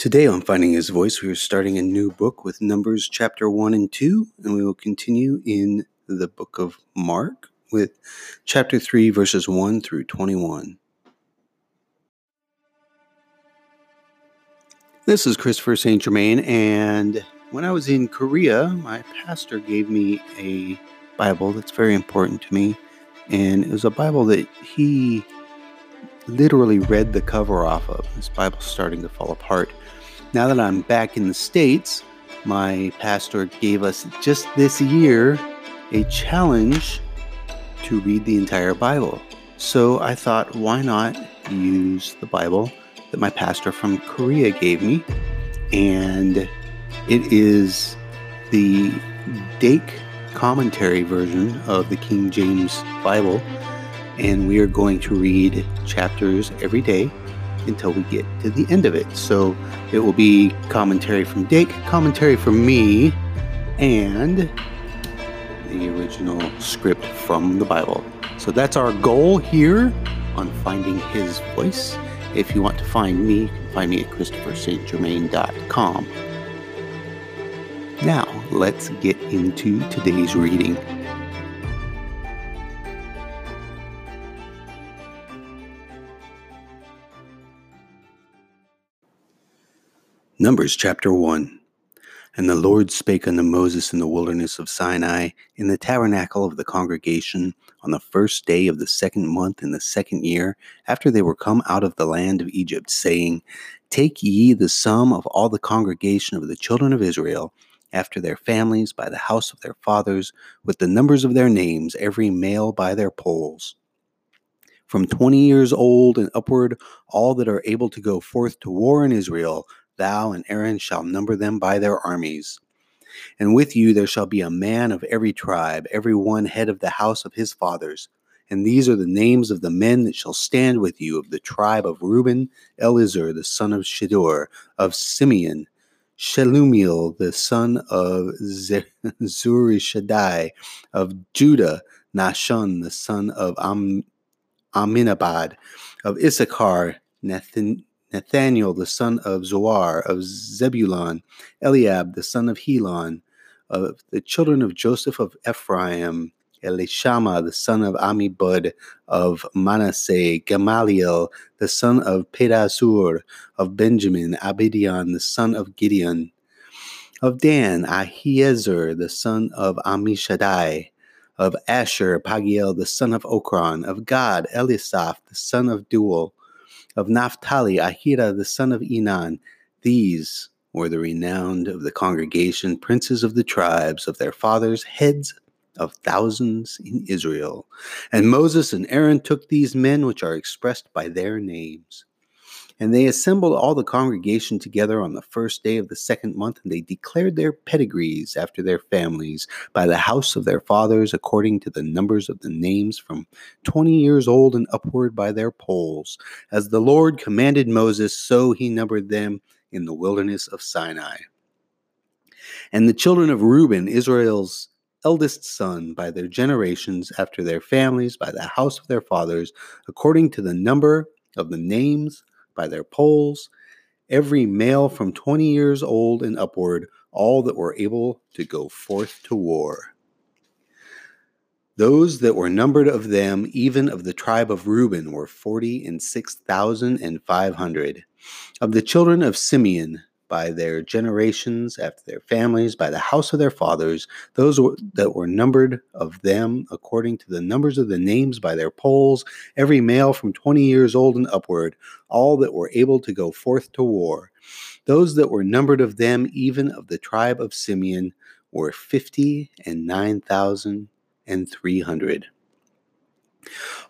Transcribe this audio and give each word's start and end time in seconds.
Today 0.00 0.26
on 0.26 0.40
Finding 0.40 0.72
His 0.72 0.88
Voice, 0.88 1.20
we 1.20 1.28
are 1.28 1.34
starting 1.34 1.76
a 1.76 1.82
new 1.82 2.10
book 2.10 2.42
with 2.42 2.62
Numbers 2.62 3.06
chapter 3.06 3.50
1 3.50 3.74
and 3.74 3.92
2, 3.92 4.28
and 4.44 4.54
we 4.54 4.64
will 4.64 4.72
continue 4.72 5.42
in 5.44 5.84
the 6.06 6.26
book 6.26 6.58
of 6.58 6.78
Mark 6.96 7.50
with 7.70 7.98
chapter 8.46 8.78
3, 8.78 9.10
verses 9.10 9.46
1 9.46 9.82
through 9.82 10.04
21. 10.04 10.78
This 15.04 15.26
is 15.26 15.36
Christopher 15.36 15.76
St. 15.76 16.00
Germain, 16.00 16.38
and 16.38 17.22
when 17.50 17.66
I 17.66 17.70
was 17.70 17.90
in 17.90 18.08
Korea, 18.08 18.68
my 18.68 19.04
pastor 19.26 19.58
gave 19.58 19.90
me 19.90 20.18
a 20.38 20.80
Bible 21.18 21.52
that's 21.52 21.72
very 21.72 21.92
important 21.92 22.40
to 22.40 22.54
me, 22.54 22.74
and 23.28 23.66
it 23.66 23.70
was 23.70 23.84
a 23.84 23.90
Bible 23.90 24.24
that 24.24 24.48
he 24.64 25.22
literally 26.26 26.78
read 26.78 27.12
the 27.12 27.20
cover 27.20 27.66
off 27.66 27.86
of. 27.90 28.06
This 28.16 28.30
Bible's 28.30 28.64
starting 28.64 29.02
to 29.02 29.08
fall 29.10 29.32
apart. 29.32 29.70
Now 30.32 30.46
that 30.46 30.60
I'm 30.60 30.82
back 30.82 31.16
in 31.16 31.26
the 31.26 31.34
States, 31.34 32.04
my 32.44 32.92
pastor 33.00 33.46
gave 33.46 33.82
us 33.82 34.06
just 34.22 34.46
this 34.54 34.80
year 34.80 35.36
a 35.90 36.04
challenge 36.04 37.00
to 37.82 38.00
read 38.02 38.24
the 38.26 38.36
entire 38.36 38.72
Bible. 38.72 39.20
So 39.56 39.98
I 39.98 40.14
thought, 40.14 40.54
why 40.54 40.82
not 40.82 41.16
use 41.50 42.14
the 42.20 42.26
Bible 42.26 42.70
that 43.10 43.18
my 43.18 43.30
pastor 43.30 43.72
from 43.72 43.98
Korea 43.98 44.52
gave 44.52 44.82
me? 44.82 45.02
And 45.72 46.36
it 47.08 47.32
is 47.32 47.96
the 48.52 48.92
Dake 49.58 50.00
commentary 50.34 51.02
version 51.02 51.60
of 51.62 51.90
the 51.90 51.96
King 51.96 52.30
James 52.30 52.84
Bible 53.02 53.42
and 54.20 54.46
we 54.46 54.58
are 54.58 54.66
going 54.66 55.00
to 55.00 55.14
read 55.14 55.64
chapters 55.86 56.52
every 56.62 56.82
day 56.82 57.10
until 57.66 57.92
we 57.92 58.02
get 58.04 58.24
to 58.40 58.50
the 58.50 58.66
end 58.72 58.86
of 58.86 58.94
it. 58.94 59.10
So 59.16 59.56
it 59.92 60.00
will 60.00 60.12
be 60.12 60.54
commentary 60.68 61.24
from 61.24 61.44
Dake, 61.44 61.70
commentary 61.86 62.36
from 62.36 62.64
me, 62.64 63.12
and 63.78 64.50
the 65.68 65.88
original 65.88 66.40
script 66.60 67.04
from 67.04 67.58
the 67.58 67.64
Bible. 67.64 68.04
So 68.38 68.50
that's 68.50 68.76
our 68.76 68.92
goal 68.94 69.38
here 69.38 69.92
on 70.36 70.50
finding 70.62 70.98
his 71.10 71.40
voice. 71.54 71.96
If 72.34 72.54
you 72.54 72.62
want 72.62 72.78
to 72.78 72.84
find 72.84 73.26
me, 73.26 73.42
you 73.42 73.48
can 73.48 73.72
find 73.72 73.90
me 73.90 74.04
at 74.04 74.10
christopherstgermain.com. 74.10 76.06
Now, 78.02 78.26
let's 78.50 78.88
get 79.00 79.20
into 79.22 79.80
today's 79.90 80.34
reading. 80.34 80.76
Numbers 90.42 90.74
chapter 90.74 91.12
1 91.12 91.60
And 92.38 92.48
the 92.48 92.54
Lord 92.54 92.90
spake 92.90 93.28
unto 93.28 93.42
Moses 93.42 93.92
in 93.92 93.98
the 93.98 94.08
wilderness 94.08 94.58
of 94.58 94.70
Sinai, 94.70 95.28
in 95.56 95.68
the 95.68 95.76
tabernacle 95.76 96.46
of 96.46 96.56
the 96.56 96.64
congregation, 96.64 97.54
on 97.82 97.90
the 97.90 98.00
first 98.00 98.46
day 98.46 98.66
of 98.66 98.78
the 98.78 98.86
second 98.86 99.28
month 99.28 99.62
in 99.62 99.72
the 99.72 99.82
second 99.82 100.24
year, 100.24 100.56
after 100.88 101.10
they 101.10 101.20
were 101.20 101.36
come 101.36 101.62
out 101.68 101.84
of 101.84 101.94
the 101.96 102.06
land 102.06 102.40
of 102.40 102.48
Egypt, 102.48 102.90
saying, 102.90 103.42
Take 103.90 104.22
ye 104.22 104.54
the 104.54 104.70
sum 104.70 105.12
of 105.12 105.26
all 105.26 105.50
the 105.50 105.58
congregation 105.58 106.38
of 106.38 106.48
the 106.48 106.56
children 106.56 106.94
of 106.94 107.02
Israel, 107.02 107.52
after 107.92 108.18
their 108.18 108.38
families, 108.38 108.94
by 108.94 109.10
the 109.10 109.18
house 109.18 109.52
of 109.52 109.60
their 109.60 109.76
fathers, 109.82 110.32
with 110.64 110.78
the 110.78 110.88
numbers 110.88 111.22
of 111.22 111.34
their 111.34 111.50
names, 111.50 111.94
every 111.96 112.30
male 112.30 112.72
by 112.72 112.94
their 112.94 113.10
polls 113.10 113.76
from 114.90 115.06
twenty 115.06 115.46
years 115.46 115.72
old 115.72 116.18
and 116.18 116.28
upward, 116.34 116.76
all 117.08 117.32
that 117.36 117.46
are 117.46 117.62
able 117.64 117.88
to 117.88 118.00
go 118.00 118.18
forth 118.18 118.58
to 118.58 118.70
war 118.70 119.04
in 119.04 119.12
Israel, 119.12 119.64
thou 120.00 120.32
and 120.32 120.44
Aaron 120.48 120.78
shall 120.78 121.04
number 121.04 121.36
them 121.36 121.58
by 121.60 121.78
their 121.78 122.00
armies. 122.00 122.58
And 123.38 123.54
with 123.54 123.76
you 123.76 123.92
there 123.94 124.06
shall 124.06 124.26
be 124.26 124.40
a 124.40 124.50
man 124.50 124.92
of 124.92 125.04
every 125.04 125.32
tribe, 125.32 125.86
every 125.92 126.14
one 126.14 126.46
head 126.46 126.68
of 126.68 126.80
the 126.80 126.90
house 126.90 127.24
of 127.24 127.34
his 127.34 127.52
fathers. 127.52 128.08
And 128.48 128.66
these 128.66 128.88
are 128.88 128.96
the 128.96 129.06
names 129.06 129.50
of 129.50 129.60
the 129.60 129.70
men 129.70 130.04
that 130.04 130.16
shall 130.16 130.32
stand 130.34 130.80
with 130.80 131.00
you 131.00 131.18
of 131.18 131.30
the 131.30 131.38
tribe 131.38 131.86
of 131.86 132.02
Reuben, 132.02 132.48
Elizur 132.80 133.32
the 133.32 133.44
son 133.44 133.72
of 133.72 133.82
Shedeur, 133.82 134.46
of 134.78 134.94
Simeon, 134.94 135.66
Shelumiel 136.18 137.16
the 137.18 137.32
son 137.32 137.76
of 137.90 138.34
Zurishaddai, 139.22 140.50
of 140.92 141.32
Judah, 141.32 141.82
Nahshon 142.16 142.82
the 142.82 142.90
son 142.90 143.30
of 143.30 143.54
Am- 143.58 144.04
Amminadab, 144.74 145.54
of 146.04 146.18
Issachar, 146.18 146.96
Nathan- 147.22 147.84
Nathaniel 148.12 148.74
the 148.74 148.86
son 148.86 149.20
of 149.20 149.42
Zuar, 149.42 150.02
of 150.06 150.22
Zebulun, 150.22 151.22
Eliab 151.62 152.14
the 152.14 152.22
son 152.22 152.48
of 152.48 152.58
Helon, 152.58 153.22
of 153.68 154.00
the 154.10 154.20
children 154.20 154.62
of 154.62 154.74
Joseph 154.74 155.20
of 155.20 155.36
Ephraim, 155.48 156.32
Elishama 156.64 157.44
the 157.44 157.52
son 157.52 157.82
of 157.82 157.94
Ammihud, 157.94 158.72
of 159.08 159.46
Manasseh, 159.54 160.38
Gamaliel 160.40 161.30
the 161.58 161.68
son 161.68 162.02
of 162.02 162.30
Pedahzur, 162.32 163.20
of 163.58 163.76
Benjamin, 163.76 164.34
Abidan 164.42 165.12
the 165.12 165.20
son 165.20 165.54
of 165.54 165.76
Gideon, 165.76 166.32
of 167.22 167.38
Dan, 167.38 167.84
Ahiezer 167.84 168.96
the 168.96 169.08
son 169.08 169.50
of 169.54 169.76
Ammishaddai, 169.86 170.90
of 171.38 171.56
Asher, 171.68 172.18
Pagiel 172.20 172.76
the 172.76 172.86
son 172.86 173.12
of 173.12 173.22
Ocran, 173.22 173.84
of 173.84 174.04
Gad, 174.04 174.46
Eliasaph 174.54 175.16
the 175.28 175.34
son 175.34 175.68
of 175.68 175.88
Deuel, 175.88 176.32
of 176.96 177.08
Naphtali, 177.08 177.76
Ahira 177.76 178.36
the 178.36 178.44
son 178.44 178.72
of 178.72 178.80
Enan. 178.80 179.38
These 179.82 180.48
were 180.72 180.88
the 180.88 180.98
renowned 180.98 181.68
of 181.68 181.82
the 181.82 181.90
congregation, 181.90 182.78
princes 182.78 183.24
of 183.24 183.34
the 183.34 183.44
tribes 183.44 184.06
of 184.06 184.18
their 184.18 184.32
fathers, 184.32 184.84
heads 184.84 185.34
of 185.76 185.94
thousands 186.04 186.78
in 186.84 187.04
Israel. 187.08 187.66
And 188.12 188.28
Moses 188.28 188.72
and 188.72 188.86
Aaron 188.88 189.20
took 189.20 189.48
these 189.48 189.74
men, 189.74 190.06
which 190.06 190.22
are 190.22 190.34
expressed 190.34 190.92
by 190.92 191.08
their 191.08 191.40
names. 191.40 192.04
And 192.80 192.94
they 192.94 193.04
assembled 193.04 193.52
all 193.52 193.74
the 193.74 193.84
congregation 193.84 194.58
together 194.58 195.02
on 195.02 195.12
the 195.12 195.20
first 195.20 195.62
day 195.62 195.76
of 195.76 195.88
the 195.88 195.96
second 195.96 196.34
month, 196.34 196.60
and 196.64 196.72
they 196.72 196.80
declared 196.80 197.36
their 197.36 197.52
pedigrees 197.52 198.38
after 198.38 198.62
their 198.62 198.78
families 198.78 199.46
by 199.74 199.86
the 199.86 199.98
house 199.98 200.34
of 200.34 200.46
their 200.46 200.62
fathers, 200.62 201.12
according 201.12 201.60
to 201.60 201.70
the 201.70 201.82
numbers 201.82 202.30
of 202.30 202.40
the 202.40 202.48
names 202.48 202.98
from 202.98 203.26
twenty 203.64 203.98
years 203.98 204.26
old 204.26 204.56
and 204.56 204.66
upward 204.72 205.14
by 205.14 205.30
their 205.30 205.50
polls. 205.50 206.16
As 206.52 206.70
the 206.70 206.80
Lord 206.80 207.18
commanded 207.18 207.68
Moses, 207.68 208.16
so 208.16 208.52
he 208.52 208.70
numbered 208.70 209.10
them 209.10 209.42
in 209.72 209.84
the 209.84 209.94
wilderness 209.94 210.48
of 210.48 210.62
Sinai. 210.62 211.18
And 212.72 212.88
the 212.88 212.94
children 212.94 213.28
of 213.28 213.42
Reuben, 213.42 213.88
Israel's 213.88 214.68
eldest 215.04 215.44
son, 215.44 215.92
by 215.92 216.10
their 216.10 216.28
generations, 216.28 217.12
after 217.18 217.44
their 217.44 217.60
families, 217.60 218.16
by 218.16 218.30
the 218.30 218.42
house 218.42 218.78
of 218.78 218.86
their 218.86 219.02
fathers, 219.02 219.52
according 219.86 220.30
to 220.30 220.42
the 220.42 220.54
number 220.54 221.08
of 221.36 221.50
the 221.50 221.58
names 221.58 222.22
by 222.60 222.68
their 222.68 222.84
polls, 222.84 223.48
every 224.10 224.44
male 224.44 224.90
from 224.90 225.14
20 225.14 225.50
years 225.50 225.82
old 225.82 226.22
and 226.22 226.38
upward, 226.38 226.86
all 227.10 227.42
that 227.42 227.56
were 227.56 227.74
able 227.78 228.20
to 228.34 228.44
go 228.44 228.68
forth 228.68 229.22
to 229.22 229.34
war. 229.34 229.94
Those 231.78 232.18
that 232.18 232.36
were 232.36 232.50
numbered 232.50 232.86
of 232.86 233.08
them, 233.08 233.48
even 233.52 233.88
of 233.88 234.04
the 234.04 234.12
tribe 234.12 234.50
of 234.50 234.66
Reuben, 234.66 235.12
were 235.12 235.26
forty 235.26 235.86
and 235.86 236.02
six 236.02 236.34
thousand 236.34 237.00
and 237.00 237.22
five 237.22 237.54
hundred. 237.54 238.04
Of 238.60 238.72
the 238.72 238.82
children 238.82 239.22
of 239.22 239.38
Simeon, 239.38 240.02
by 240.30 240.50
their 240.50 240.80
generations, 240.80 241.78
after 241.78 242.00
their 242.06 242.20
families, 242.20 242.74
by 242.74 242.88
the 242.88 242.98
house 242.98 243.34
of 243.34 243.38
their 243.38 243.50
fathers, 243.50 244.08
those 244.34 244.58
that 244.94 245.14
were 245.14 245.26
numbered 245.26 245.82
of 245.92 246.22
them 246.22 246.64
according 246.70 247.18
to 247.18 247.28
the 247.28 247.42
numbers 247.42 247.76
of 247.76 247.88
the 247.88 247.98
names 247.98 248.38
by 248.38 248.54
their 248.54 248.70
polls, 248.70 249.26
every 249.58 249.82
male 249.82 250.14
from 250.14 250.32
twenty 250.32 250.62
years 250.62 250.94
old 250.94 251.16
and 251.16 251.26
upward, 251.26 251.76
all 252.08 252.38
that 252.38 252.54
were 252.54 252.70
able 252.72 253.00
to 253.00 253.12
go 253.12 253.30
forth 253.30 253.70
to 253.72 253.82
war. 253.82 254.30
Those 254.86 255.16
that 255.16 255.30
were 255.30 255.44
numbered 255.44 255.82
of 255.82 255.98
them, 255.98 256.30
even 256.32 256.70
of 256.70 256.86
the 256.86 256.96
tribe 256.96 257.42
of 257.42 257.52
Simeon, 257.52 258.14
were 258.52 258.72
fifty 258.72 259.50
and 259.66 259.86
nine 259.86 260.22
thousand 260.22 260.88
and 261.26 261.50
three 261.50 261.80
hundred. 261.80 262.26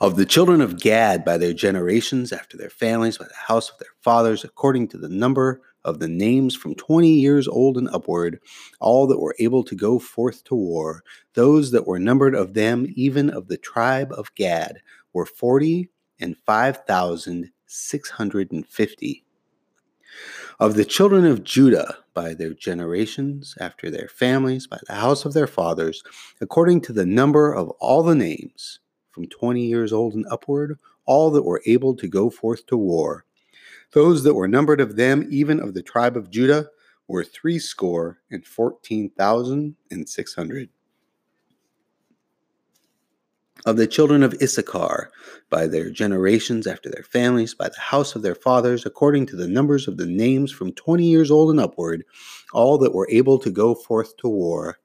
Of 0.01 0.17
the 0.17 0.25
children 0.25 0.61
of 0.61 0.81
Gad 0.81 1.25
by 1.25 1.37
their 1.37 1.53
generations, 1.53 2.33
after 2.33 2.57
their 2.57 2.71
families, 2.71 3.19
by 3.19 3.27
the 3.27 3.35
house 3.35 3.69
of 3.69 3.79
their 3.79 3.91
fathers, 4.01 4.45
according 4.45 4.89
to 4.89 4.99
the 4.99 5.09
number 5.09 5.61
of 5.85 5.99
the 5.99 6.09
names 6.09 6.55
from 6.55 6.75
20 6.75 7.09
years 7.09 7.49
old 7.49 7.77
and 7.77 7.89
upward, 7.89 8.41
all 8.81 9.07
that 9.07 9.21
were 9.21 9.35
able 9.39 9.63
to 9.65 9.75
go 9.75 9.99
forth 9.99 10.45
to 10.45 10.55
war, 10.55 11.03
those 11.35 11.71
that 11.71 11.87
were 11.87 11.99
numbered 11.99 12.35
of 12.35 12.55
them, 12.55 12.87
even 12.95 13.31
of 13.31 13.49
the 13.49 13.57
tribe 13.57 14.13
of 14.13 14.35
Gad, 14.35 14.83
were 15.13 15.27
40 15.27 15.89
and 16.21 16.37
5,650. 16.37 19.25
Of 20.59 20.75
the 20.75 20.85
children 20.85 21.25
of 21.25 21.45
Judah, 21.45 21.97
by 22.13 22.35
their 22.35 22.53
generations, 22.53 23.55
after 23.61 23.91
their 23.91 24.09
families, 24.09 24.67
by 24.67 24.79
the 24.87 24.95
house 24.95 25.25
of 25.25 25.33
their 25.33 25.47
fathers, 25.47 26.03
according 26.41 26.83
to 26.83 26.93
the 26.93 27.07
number 27.07 27.55
of 27.55 27.71
all 27.81 28.03
the 28.03 28.15
names, 28.15 28.81
from 29.11 29.27
20 29.27 29.63
years 29.63 29.93
old 29.93 30.15
and 30.15 30.27
upward, 30.31 30.79
all 31.07 31.31
that 31.31 31.45
were 31.45 31.63
able 31.67 31.95
to 31.97 32.09
go 32.09 32.29
forth 32.29 32.67
to 32.67 32.77
war, 32.77 33.25
Those 33.93 34.23
that 34.23 34.35
were 34.35 34.49
numbered 34.49 34.81
of 34.81 34.97
them, 34.97 35.27
even 35.31 35.59
of 35.61 35.75
the 35.75 35.83
tribe 35.83 36.17
of 36.17 36.31
Judah, 36.31 36.69
were 37.09 37.25
threescore 37.25 38.19
and 38.31 38.47
fourteen 38.47 39.11
thousand 39.11 39.75
and 39.91 40.09
six 40.09 40.35
hundred. 40.35 40.69
Of 43.67 43.77
the 43.77 43.87
children 43.87 44.23
of 44.23 44.35
Issachar, 44.41 45.11
by 45.51 45.67
their 45.67 45.91
generations 45.91 46.67
after 46.67 46.89
their 46.89 47.03
families, 47.03 47.53
by 47.53 47.69
the 47.69 47.81
house 47.81 48.15
of 48.15 48.23
their 48.23 48.35
fathers, 48.35 48.87
according 48.87 49.27
to 49.27 49.37
the 49.37 49.49
numbers 49.49 49.87
of 49.87 49.97
the 49.97 50.07
names 50.07 50.51
from 50.53 50.73
twenty 50.73 51.05
years 51.05 51.31
old 51.31 51.51
and 51.51 51.61
upward, 51.61 52.05
all 52.55 52.79
that 52.79 52.95
were 52.95 53.09
able 53.11 53.39
to 53.41 53.51
go 53.51 53.75
forth 53.75 54.17
to 54.19 54.29
war. 54.29 54.79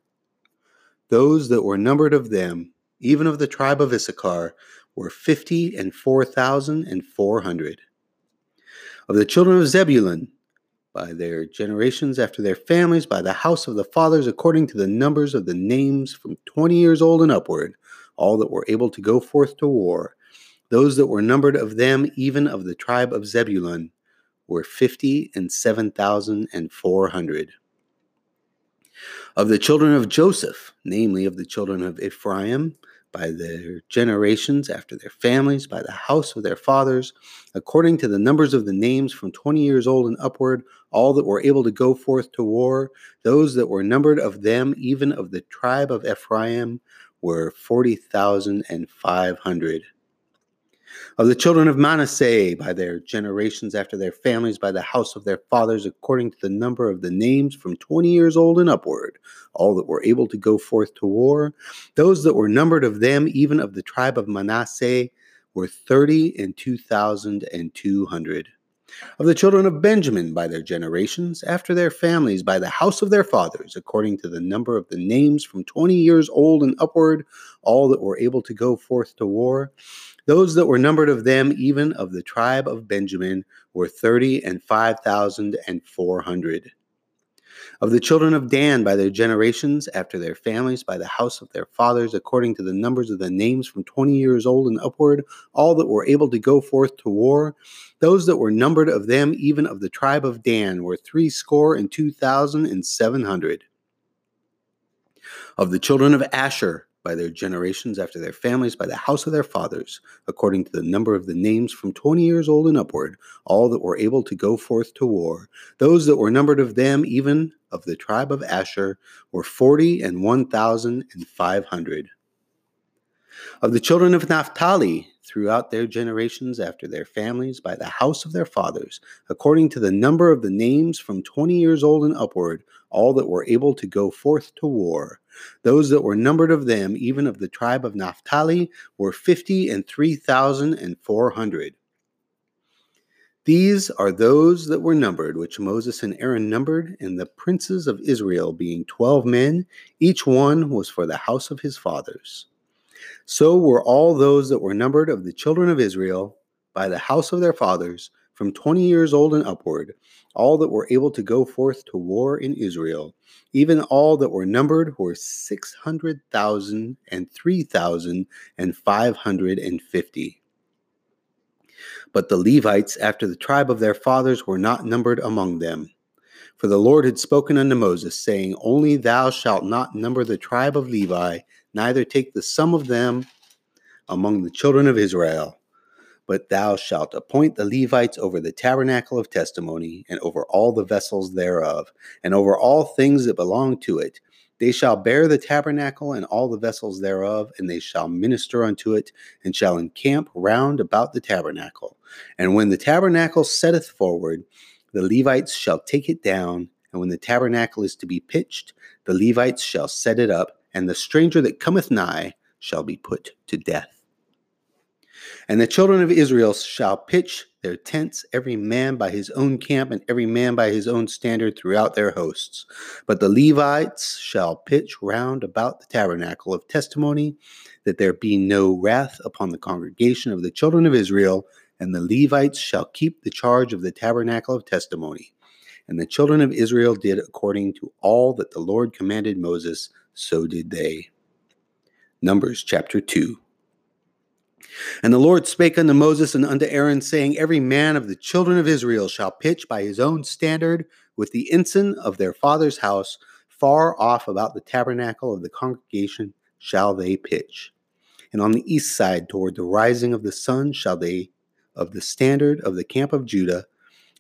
Those 1.09 1.47
that 1.49 1.61
were 1.61 1.77
numbered 1.77 2.13
of 2.13 2.31
them, 2.31 2.73
even 2.99 3.27
of 3.27 3.37
the 3.39 3.47
tribe 3.47 3.81
of 3.81 3.93
Issachar, 3.93 4.55
were 4.95 5.11
fifty 5.11 5.75
and 5.77 5.93
four 5.93 6.25
thousand 6.25 6.87
and 6.87 7.05
four 7.05 7.41
hundred. 7.41 7.79
Of 9.07 9.15
the 9.17 9.25
children 9.25 9.59
of 9.59 9.67
Zebulun, 9.67 10.29
by 10.91 11.13
their 11.13 11.45
generations 11.45 12.17
after 12.17 12.41
their 12.41 12.55
families, 12.55 13.05
by 13.05 13.21
the 13.21 13.33
house 13.33 13.67
of 13.67 13.75
the 13.75 13.83
fathers, 13.83 14.25
according 14.25 14.65
to 14.67 14.77
the 14.77 14.87
numbers 14.87 15.35
of 15.35 15.45
the 15.45 15.53
names 15.53 16.13
from 16.13 16.37
twenty 16.45 16.77
years 16.77 17.03
old 17.03 17.21
and 17.21 17.31
upward, 17.31 17.75
all 18.15 18.35
that 18.37 18.49
were 18.49 18.65
able 18.67 18.89
to 18.89 19.01
go 19.01 19.19
forth 19.19 19.57
to 19.57 19.67
war. 19.67 20.15
Those 20.69 20.95
that 20.95 21.05
were 21.05 21.21
numbered 21.21 21.55
of 21.55 21.77
them, 21.77 22.09
even 22.15 22.47
of 22.47 22.65
the 22.65 22.73
tribe 22.73 23.13
of 23.13 23.27
Zebulun, 23.27 23.91
were 24.47 24.63
fifty 24.63 25.31
and 25.35 25.51
seven 25.51 25.91
thousand 25.91 26.47
and 26.51 26.71
four 26.71 27.07
hundred. 27.07 27.51
Of 29.35 29.49
the 29.49 29.59
children 29.59 29.93
of 29.93 30.09
Joseph, 30.09 30.73
namely 30.83 31.25
of 31.25 31.37
the 31.37 31.45
children 31.45 31.83
of 31.83 31.99
Ephraim, 31.99 32.75
by 33.15 33.31
their 33.31 33.81
generations 33.87 34.69
after 34.69 34.97
their 34.97 35.09
families, 35.09 35.67
by 35.67 35.81
the 35.81 35.91
house 35.91 36.35
of 36.35 36.43
their 36.43 36.57
fathers, 36.57 37.13
according 37.53 37.97
to 37.97 38.09
the 38.09 38.19
numbers 38.19 38.53
of 38.53 38.65
the 38.65 38.73
names 38.73 39.13
from 39.13 39.31
20 39.31 39.61
years 39.61 39.87
old 39.87 40.07
and 40.07 40.17
upward, 40.19 40.63
all 40.91 41.13
that 41.13 41.25
were 41.25 41.41
able 41.41 41.63
to 41.63 41.71
go 41.71 41.95
forth 41.95 42.33
to 42.33 42.43
war, 42.43 42.91
those 43.23 43.55
that 43.55 43.69
were 43.69 43.83
numbered 43.83 44.19
of 44.19 44.41
them, 44.41 44.75
even 44.77 45.13
of 45.13 45.31
the 45.31 45.39
tribe 45.41 45.93
of 45.93 46.05
Ephraim, 46.05 46.81
were 47.21 47.51
40,500. 47.51 49.81
Of 51.17 51.27
the 51.27 51.35
children 51.35 51.67
of 51.67 51.77
Manasseh, 51.77 52.55
by 52.57 52.73
their 52.73 52.99
generations 52.99 53.73
after 53.73 53.97
their 53.97 54.11
families, 54.11 54.57
by 54.57 54.71
the 54.71 54.81
house 54.81 55.15
of 55.15 55.23
their 55.23 55.41
fathers, 55.49 55.85
according 55.85 56.31
to 56.31 56.37
the 56.41 56.49
number 56.49 56.89
of 56.89 57.01
the 57.01 57.11
names 57.11 57.55
from 57.55 57.77
twenty 57.77 58.09
years 58.09 58.35
old 58.35 58.59
and 58.59 58.69
upward, 58.69 59.17
all 59.53 59.75
that 59.75 59.87
were 59.87 60.03
able 60.03 60.27
to 60.27 60.37
go 60.37 60.57
forth 60.57 60.93
to 60.95 61.05
war, 61.05 61.53
those 61.95 62.23
that 62.23 62.35
were 62.35 62.49
numbered 62.49 62.83
of 62.83 62.99
them, 62.99 63.27
even 63.31 63.59
of 63.59 63.73
the 63.73 63.81
tribe 63.81 64.17
of 64.17 64.27
Manasseh, 64.27 65.09
were 65.53 65.67
thirty 65.67 66.37
and 66.37 66.55
two 66.57 66.77
thousand 66.77 67.47
and 67.53 67.73
two 67.73 68.05
hundred. 68.05 68.49
Of 69.19 69.25
the 69.25 69.35
children 69.35 69.65
of 69.65 69.81
Benjamin 69.81 70.33
by 70.33 70.47
their 70.47 70.61
generations, 70.61 71.43
after 71.43 71.73
their 71.73 71.91
families, 71.91 72.43
by 72.43 72.59
the 72.59 72.69
house 72.69 73.01
of 73.01 73.09
their 73.09 73.23
fathers, 73.23 73.75
according 73.75 74.19
to 74.19 74.29
the 74.29 74.39
number 74.39 74.77
of 74.77 74.87
the 74.89 74.97
names 74.97 75.43
from 75.43 75.63
twenty 75.63 75.95
years 75.95 76.29
old 76.29 76.61
and 76.61 76.75
upward, 76.77 77.25
all 77.61 77.89
that 77.89 78.01
were 78.01 78.17
able 78.19 78.41
to 78.43 78.53
go 78.53 78.75
forth 78.75 79.15
to 79.15 79.25
war, 79.25 79.71
those 80.25 80.55
that 80.55 80.65
were 80.65 80.79
numbered 80.79 81.09
of 81.09 81.23
them, 81.23 81.53
even 81.57 81.93
of 81.93 82.11
the 82.11 82.23
tribe 82.23 82.67
of 82.67 82.87
Benjamin, 82.87 83.45
were 83.73 83.87
thirty 83.87 84.43
and 84.43 84.63
five 84.63 84.99
thousand 85.01 85.57
and 85.67 85.83
four 85.85 86.21
hundred. 86.21 86.71
Of 87.81 87.91
the 87.91 87.99
children 87.99 88.33
of 88.33 88.49
Dan 88.49 88.83
by 88.83 88.95
their 88.95 89.09
generations, 89.09 89.87
after 89.89 90.17
their 90.17 90.35
families, 90.35 90.83
by 90.83 90.97
the 90.97 91.07
house 91.07 91.41
of 91.41 91.51
their 91.51 91.67
fathers, 91.71 92.13
according 92.13 92.55
to 92.55 92.63
the 92.63 92.73
numbers 92.73 93.09
of 93.09 93.19
the 93.19 93.29
names 93.29 93.67
from 93.67 93.83
twenty 93.83 94.17
years 94.17 94.45
old 94.45 94.67
and 94.67 94.79
upward, 94.81 95.23
all 95.53 95.75
that 95.75 95.87
were 95.87 96.05
able 96.05 96.29
to 96.29 96.39
go 96.39 96.59
forth 96.59 96.95
to 96.97 97.09
war, 97.09 97.55
those 97.99 98.25
that 98.25 98.37
were 98.37 98.51
numbered 98.51 98.89
of 98.89 99.07
them, 99.07 99.33
even 99.37 99.65
of 99.65 99.79
the 99.79 99.89
tribe 99.89 100.25
of 100.25 100.43
Dan, 100.43 100.83
were 100.83 100.97
threescore 100.97 101.75
and 101.75 101.91
two 101.91 102.11
thousand 102.11 102.65
and 102.65 102.85
seven 102.85 103.23
hundred. 103.23 103.63
Of 105.57 105.71
the 105.71 105.79
children 105.79 106.13
of 106.13 106.23
Asher, 106.33 106.87
by 107.05 107.15
their 107.15 107.29
generations 107.29 107.99
after 107.99 108.19
their 108.19 108.33
families, 108.33 108.75
by 108.75 108.87
the 108.87 108.95
house 108.95 109.27
of 109.27 109.31
their 109.31 109.43
fathers, 109.43 110.01
according 110.27 110.65
to 110.65 110.71
the 110.71 110.83
number 110.83 111.15
of 111.15 111.27
the 111.27 111.35
names 111.35 111.71
from 111.71 111.93
twenty 111.93 112.25
years 112.25 112.49
old 112.49 112.67
and 112.67 112.77
upward, 112.77 113.15
all 113.45 113.69
that 113.69 113.83
were 113.83 113.97
able 113.97 114.23
to 114.23 114.35
go 114.35 114.57
forth 114.57 114.93
to 114.95 115.05
war. 115.05 115.47
Those 115.77 116.07
that 116.07 116.17
were 116.17 116.31
numbered 116.31 116.59
of 116.59 116.75
them, 116.75 117.05
even 117.05 117.53
of 117.71 117.83
the 117.83 117.95
tribe 117.95 118.31
of 118.31 118.43
Asher, 118.43 118.97
were 119.31 119.43
forty 119.43 120.01
and 120.01 120.23
one 120.23 120.47
thousand 120.47 121.05
and 121.13 121.25
five 121.27 121.63
hundred. 121.65 122.09
Of 123.61 123.73
the 123.73 123.79
children 123.79 124.13
of 124.13 124.29
Naphtali, 124.29 125.07
throughout 125.23 125.71
their 125.71 125.87
generations 125.87 126.59
after 126.59 126.87
their 126.87 127.05
families, 127.05 127.59
by 127.59 127.75
the 127.75 127.85
house 127.85 128.25
of 128.25 128.31
their 128.31 128.45
fathers, 128.45 129.01
according 129.29 129.69
to 129.69 129.79
the 129.79 129.91
number 129.91 130.31
of 130.31 130.41
the 130.41 130.51
names 130.51 130.99
from 130.99 131.23
twenty 131.23 131.59
years 131.59 131.83
old 131.83 132.05
and 132.05 132.15
upward, 132.15 132.63
all 132.89 133.13
that 133.13 133.27
were 133.27 133.45
able 133.47 133.73
to 133.73 133.87
go 133.87 134.11
forth 134.11 134.53
to 134.55 134.67
war. 134.67 135.19
Those 135.63 135.89
that 135.89 136.03
were 136.03 136.15
numbered 136.15 136.51
of 136.51 136.65
them, 136.65 136.95
even 136.97 137.27
of 137.27 137.39
the 137.39 137.47
tribe 137.47 137.85
of 137.85 137.95
Naphtali, 137.95 138.71
were 138.97 139.11
fifty 139.11 139.69
and 139.69 139.85
three 139.85 140.15
thousand 140.15 140.75
and 140.75 140.95
four 141.01 141.31
hundred. 141.31 141.73
These 143.45 143.91
are 143.91 144.11
those 144.11 144.67
that 144.67 144.81
were 144.81 144.95
numbered, 144.95 145.37
which 145.37 145.59
Moses 145.59 146.01
and 146.03 146.15
Aaron 146.19 146.49
numbered, 146.49 146.97
and 146.99 147.19
the 147.19 147.25
princes 147.27 147.85
of 147.87 147.99
Israel, 148.01 148.53
being 148.53 148.85
twelve 148.85 149.25
men, 149.25 149.65
each 149.99 150.25
one 150.25 150.69
was 150.69 150.89
for 150.89 151.05
the 151.05 151.17
house 151.17 151.51
of 151.51 151.59
his 151.59 151.77
fathers. 151.77 152.47
So 153.25 153.57
were 153.57 153.83
all 153.83 154.13
those 154.13 154.49
that 154.49 154.61
were 154.61 154.73
numbered 154.73 155.09
of 155.09 155.23
the 155.23 155.33
children 155.33 155.69
of 155.69 155.79
Israel 155.79 156.37
by 156.73 156.87
the 156.87 156.97
house 156.97 157.31
of 157.31 157.41
their 157.41 157.53
fathers, 157.53 158.11
from 158.33 158.51
twenty 158.51 158.85
years 158.85 159.13
old 159.13 159.33
and 159.33 159.45
upward, 159.45 159.93
all 160.33 160.57
that 160.57 160.67
were 160.67 160.87
able 160.89 161.09
to 161.11 161.23
go 161.23 161.45
forth 161.45 161.85
to 161.85 161.97
war 161.97 162.37
in 162.37 162.53
Israel, 162.53 163.15
even 163.53 163.81
all 163.83 164.17
that 164.17 164.29
were 164.29 164.45
numbered 164.45 164.97
were 164.97 165.15
six 165.15 165.73
hundred 165.73 166.19
thousand 166.31 166.97
and 167.07 167.31
three 167.31 167.63
thousand 167.63 168.27
and 168.57 168.75
five 168.75 169.15
hundred 169.15 169.57
and 169.57 169.81
fifty. 169.81 170.41
But 172.11 172.29
the 172.29 172.37
Levites, 172.37 172.97
after 172.97 173.25
the 173.27 173.35
tribe 173.35 173.71
of 173.71 173.79
their 173.79 173.93
fathers, 173.93 174.45
were 174.45 174.57
not 174.57 174.85
numbered 174.85 175.19
among 175.19 175.59
them. 175.59 175.89
For 176.57 176.67
the 176.67 176.77
Lord 176.77 177.05
had 177.05 177.19
spoken 177.19 177.57
unto 177.57 177.75
Moses, 177.75 178.15
saying, 178.15 178.55
Only 178.61 178.95
thou 178.95 179.29
shalt 179.29 179.65
not 179.65 179.95
number 179.95 180.23
the 180.23 180.37
tribe 180.37 180.77
of 180.77 180.89
Levi, 180.89 181.39
neither 181.75 182.03
take 182.03 182.33
the 182.33 182.41
sum 182.41 182.73
of 182.73 182.87
them 182.87 183.27
among 184.09 184.41
the 184.41 184.49
children 184.49 184.87
of 184.87 184.97
Israel. 184.97 185.59
But 186.27 186.49
thou 186.49 186.75
shalt 186.75 187.13
appoint 187.13 187.55
the 187.55 187.65
Levites 187.65 188.17
over 188.17 188.39
the 188.39 188.51
tabernacle 188.51 189.19
of 189.19 189.29
testimony, 189.29 190.05
and 190.09 190.19
over 190.21 190.45
all 190.45 190.71
the 190.71 190.85
vessels 190.85 191.35
thereof, 191.35 191.91
and 192.23 192.33
over 192.33 192.57
all 192.57 192.83
things 192.83 193.25
that 193.25 193.35
belong 193.35 193.79
to 193.81 193.99
it. 193.99 194.19
They 194.59 194.71
shall 194.71 194.95
bear 194.95 195.27
the 195.27 195.37
tabernacle 195.37 196.13
and 196.13 196.25
all 196.25 196.47
the 196.47 196.57
vessels 196.57 197.01
thereof, 197.01 197.51
and 197.59 197.69
they 197.69 197.79
shall 197.79 198.07
minister 198.07 198.63
unto 198.63 198.95
it, 198.95 199.11
and 199.43 199.55
shall 199.55 199.77
encamp 199.77 200.29
round 200.33 200.79
about 200.79 201.13
the 201.13 201.21
tabernacle. 201.21 201.97
And 202.39 202.55
when 202.55 202.69
the 202.69 202.77
tabernacle 202.77 203.43
setteth 203.43 203.87
forward, 203.87 204.45
the 204.93 205.01
Levites 205.01 205.53
shall 205.53 205.79
take 205.81 206.09
it 206.09 206.23
down, 206.23 206.69
and 206.91 207.01
when 207.01 207.09
the 207.09 207.17
tabernacle 207.17 207.83
is 207.83 207.95
to 207.97 208.05
be 208.05 208.21
pitched, 208.21 208.73
the 209.03 209.13
Levites 209.13 209.61
shall 209.61 209.89
set 209.89 210.19
it 210.19 210.31
up, 210.31 210.63
and 210.75 210.87
the 210.87 210.93
stranger 210.93 211.41
that 211.41 211.59
cometh 211.59 211.89
nigh 211.89 212.33
shall 212.59 212.83
be 212.83 212.97
put 212.97 213.31
to 213.47 213.57
death. 213.57 213.87
And 215.47 215.61
the 215.61 215.67
children 215.67 216.01
of 216.01 216.11
Israel 216.11 216.53
shall 216.53 216.97
pitch 216.97 217.45
their 217.61 217.77
tents, 217.77 218.25
every 218.33 218.57
man 218.57 218.97
by 218.97 219.09
his 219.09 219.29
own 219.31 219.57
camp, 219.57 219.91
and 219.91 220.03
every 220.09 220.25
man 220.25 220.53
by 220.55 220.71
his 220.71 220.87
own 220.87 221.07
standard 221.07 221.57
throughout 221.57 221.95
their 221.95 222.11
hosts. 222.11 222.65
But 223.07 223.21
the 223.21 223.29
Levites 223.29 224.17
shall 224.17 224.57
pitch 224.57 224.97
round 225.01 225.43
about 225.43 225.79
the 225.79 225.85
tabernacle 225.87 226.53
of 226.53 226.67
testimony, 226.67 227.37
that 227.85 227.97
there 227.97 228.13
be 228.13 228.37
no 228.37 228.77
wrath 228.77 229.21
upon 229.23 229.49
the 229.49 229.57
congregation 229.57 230.33
of 230.33 230.43
the 230.43 230.51
children 230.51 230.85
of 230.85 230.93
Israel. 230.93 231.47
And 231.79 231.95
the 231.95 232.01
Levites 232.01 232.59
shall 232.59 232.85
keep 232.85 233.23
the 233.23 233.29
charge 233.29 233.71
of 233.71 233.81
the 233.81 233.91
tabernacle 233.91 234.55
of 234.55 234.65
testimony. 234.65 235.33
And 235.87 235.99
the 235.99 236.05
children 236.05 236.41
of 236.41 236.51
Israel 236.51 236.95
did 236.95 237.19
according 237.19 237.73
to 237.75 237.91
all 238.01 238.33
that 238.33 238.51
the 238.51 238.59
Lord 238.59 238.93
commanded 238.93 239.37
Moses, 239.37 239.89
so 240.15 240.47
did 240.47 240.71
they. 240.71 241.09
Numbers 242.21 242.63
chapter 242.63 242.99
2. 242.99 243.39
And 245.03 245.13
the 245.13 245.19
Lord 245.19 245.47
spake 245.47 245.77
unto 245.77 245.93
Moses 245.93 246.33
and 246.33 246.45
unto 246.45 246.65
Aaron, 246.65 247.01
saying, 247.01 247.37
Every 247.37 247.59
man 247.59 247.95
of 247.95 248.07
the 248.07 248.15
children 248.15 248.57
of 248.57 248.67
Israel 248.67 249.07
shall 249.07 249.31
pitch 249.31 249.67
by 249.69 249.83
his 249.83 249.99
own 249.99 250.23
standard 250.23 250.85
with 251.15 251.31
the 251.31 251.51
ensign 251.51 251.95
of 251.95 252.17
their 252.17 252.33
father's 252.33 252.79
house, 252.79 253.17
far 253.47 253.99
off 254.01 254.27
about 254.27 254.53
the 254.53 254.61
tabernacle 254.61 255.33
of 255.33 255.41
the 255.41 255.49
congregation 255.49 256.33
shall 256.57 256.93
they 256.93 257.15
pitch. 257.15 257.71
And 258.33 258.41
on 258.41 258.51
the 258.51 258.63
east 258.73 258.97
side, 258.97 259.29
toward 259.29 259.55
the 259.55 259.63
rising 259.63 260.13
of 260.13 260.23
the 260.23 260.31
sun, 260.31 260.73
shall 260.73 260.97
they 260.97 261.29
of 261.75 261.91
the 261.91 262.01
standard 262.01 262.59
of 262.61 262.75
the 262.75 262.83
camp 262.83 263.13
of 263.13 263.25
Judah 263.25 263.65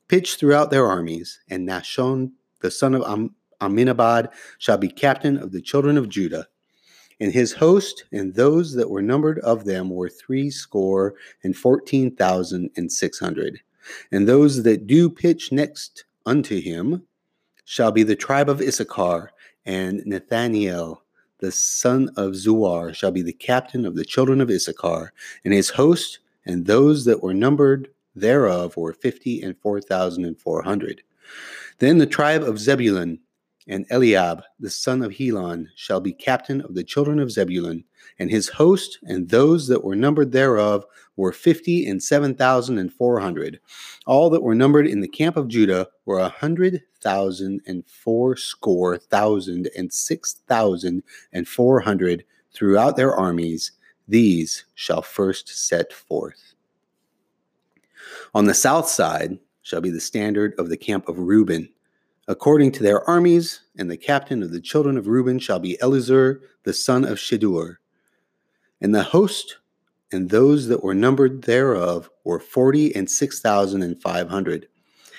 pitch 0.07 0.35
throughout 0.35 0.69
their 0.69 0.87
armies, 0.87 1.39
and 1.49 1.67
Nahshon 1.67 2.31
the 2.61 2.71
son 2.71 2.93
of 2.95 3.03
Am- 3.03 3.35
Amminadab 3.61 4.31
shall 4.57 4.77
be 4.77 4.89
captain 4.89 5.37
of 5.37 5.51
the 5.51 5.61
children 5.61 5.97
of 5.97 6.09
Judah 6.09 6.47
and 7.19 7.31
his 7.31 7.53
host 7.53 8.05
and 8.11 8.33
those 8.33 8.73
that 8.73 8.89
were 8.89 9.01
numbered 9.01 9.39
of 9.39 9.65
them 9.65 9.89
were 9.89 10.09
three 10.09 10.49
score 10.49 11.15
and 11.43 11.55
fourteen 11.55 12.15
thousand 12.15 12.69
and 12.75 12.91
six 12.91 13.19
hundred. 13.19 13.59
And 14.11 14.27
those 14.27 14.63
that 14.63 14.87
do 14.87 15.09
pitch 15.09 15.51
next 15.51 16.05
unto 16.25 16.59
him 16.59 17.03
shall 17.63 17.91
be 17.91 18.03
the 18.03 18.15
tribe 18.15 18.49
of 18.49 18.61
Issachar, 18.61 19.31
and 19.65 20.03
Nathaniel, 20.05 21.03
the 21.39 21.51
son 21.51 22.09
of 22.17 22.33
Zuar, 22.33 22.93
shall 22.93 23.11
be 23.11 23.21
the 23.21 23.33
captain 23.33 23.85
of 23.85 23.95
the 23.95 24.05
children 24.05 24.41
of 24.41 24.49
Issachar, 24.49 25.13
and 25.43 25.53
his 25.53 25.69
host, 25.69 26.19
and 26.45 26.65
those 26.65 27.05
that 27.05 27.23
were 27.23 27.33
numbered 27.33 27.89
thereof 28.15 28.75
were 28.75 28.93
fifty 28.93 29.41
and 29.41 29.57
four 29.59 29.79
thousand 29.79 30.25
and 30.25 30.39
four 30.39 30.63
hundred. 30.63 31.01
Then 31.79 31.97
the 31.97 32.05
tribe 32.05 32.43
of 32.43 32.59
Zebulun 32.59 33.19
and 33.67 33.85
Eliab, 33.89 34.43
the 34.59 34.69
son 34.69 35.01
of 35.01 35.15
Helon, 35.15 35.69
shall 35.75 35.99
be 35.99 36.13
captain 36.13 36.61
of 36.61 36.75
the 36.75 36.83
children 36.83 37.19
of 37.19 37.31
Zebulun, 37.31 37.83
and 38.19 38.29
his 38.29 38.47
host 38.47 38.99
and 39.03 39.27
those 39.27 39.67
that 39.67 39.83
were 39.83 39.95
numbered 39.95 40.31
thereof 40.31 40.85
were 41.15 41.31
fifty 41.31 41.87
and 41.87 42.01
seven 42.01 42.35
thousand 42.35 42.77
and 42.77 42.93
four 42.93 43.19
hundred. 43.19 43.59
All 44.05 44.29
that 44.29 44.43
were 44.43 44.55
numbered 44.55 44.87
in 44.87 45.01
the 45.01 45.07
camp 45.07 45.37
of 45.37 45.47
Judah 45.47 45.87
were 46.05 46.19
a 46.19 46.29
hundred 46.29 46.83
thousand 47.01 47.61
and 47.65 47.83
four 47.87 48.35
score 48.35 48.97
thousand 48.97 49.69
and 49.77 49.91
six 49.91 50.41
thousand 50.47 51.03
and 51.33 51.47
four 51.47 51.79
hundred 51.79 52.23
throughout 52.53 52.95
their 52.95 53.15
armies. 53.15 53.71
These 54.07 54.65
shall 54.75 55.01
first 55.01 55.49
set 55.49 55.91
forth. 55.91 56.53
On 58.35 58.45
the 58.45 58.53
south 58.53 58.87
side 58.87 59.39
shall 59.63 59.81
be 59.81 59.89
the 59.89 59.99
standard 59.99 60.53
of 60.59 60.69
the 60.69 60.77
camp 60.77 61.09
of 61.09 61.17
Reuben 61.17 61.69
according 62.27 62.71
to 62.73 62.83
their 62.83 63.07
armies, 63.09 63.61
and 63.77 63.89
the 63.89 63.97
captain 63.97 64.41
of 64.41 64.51
the 64.51 64.61
children 64.61 64.97
of 64.97 65.07
Reuben 65.07 65.39
shall 65.39 65.59
be 65.59 65.77
Elizur 65.81 66.39
the 66.63 66.73
son 66.73 67.03
of 67.03 67.17
Shedeur. 67.17 67.75
And 68.81 68.93
the 68.93 69.03
host 69.03 69.57
and 70.11 70.29
those 70.29 70.67
that 70.67 70.83
were 70.83 70.93
numbered 70.93 71.43
thereof 71.43 72.09
were 72.23 72.39
forty 72.39 72.95
and 72.95 73.09
six 73.09 73.39
thousand 73.39 73.83
and 73.83 74.01
five 74.01 74.29
hundred. 74.29 74.67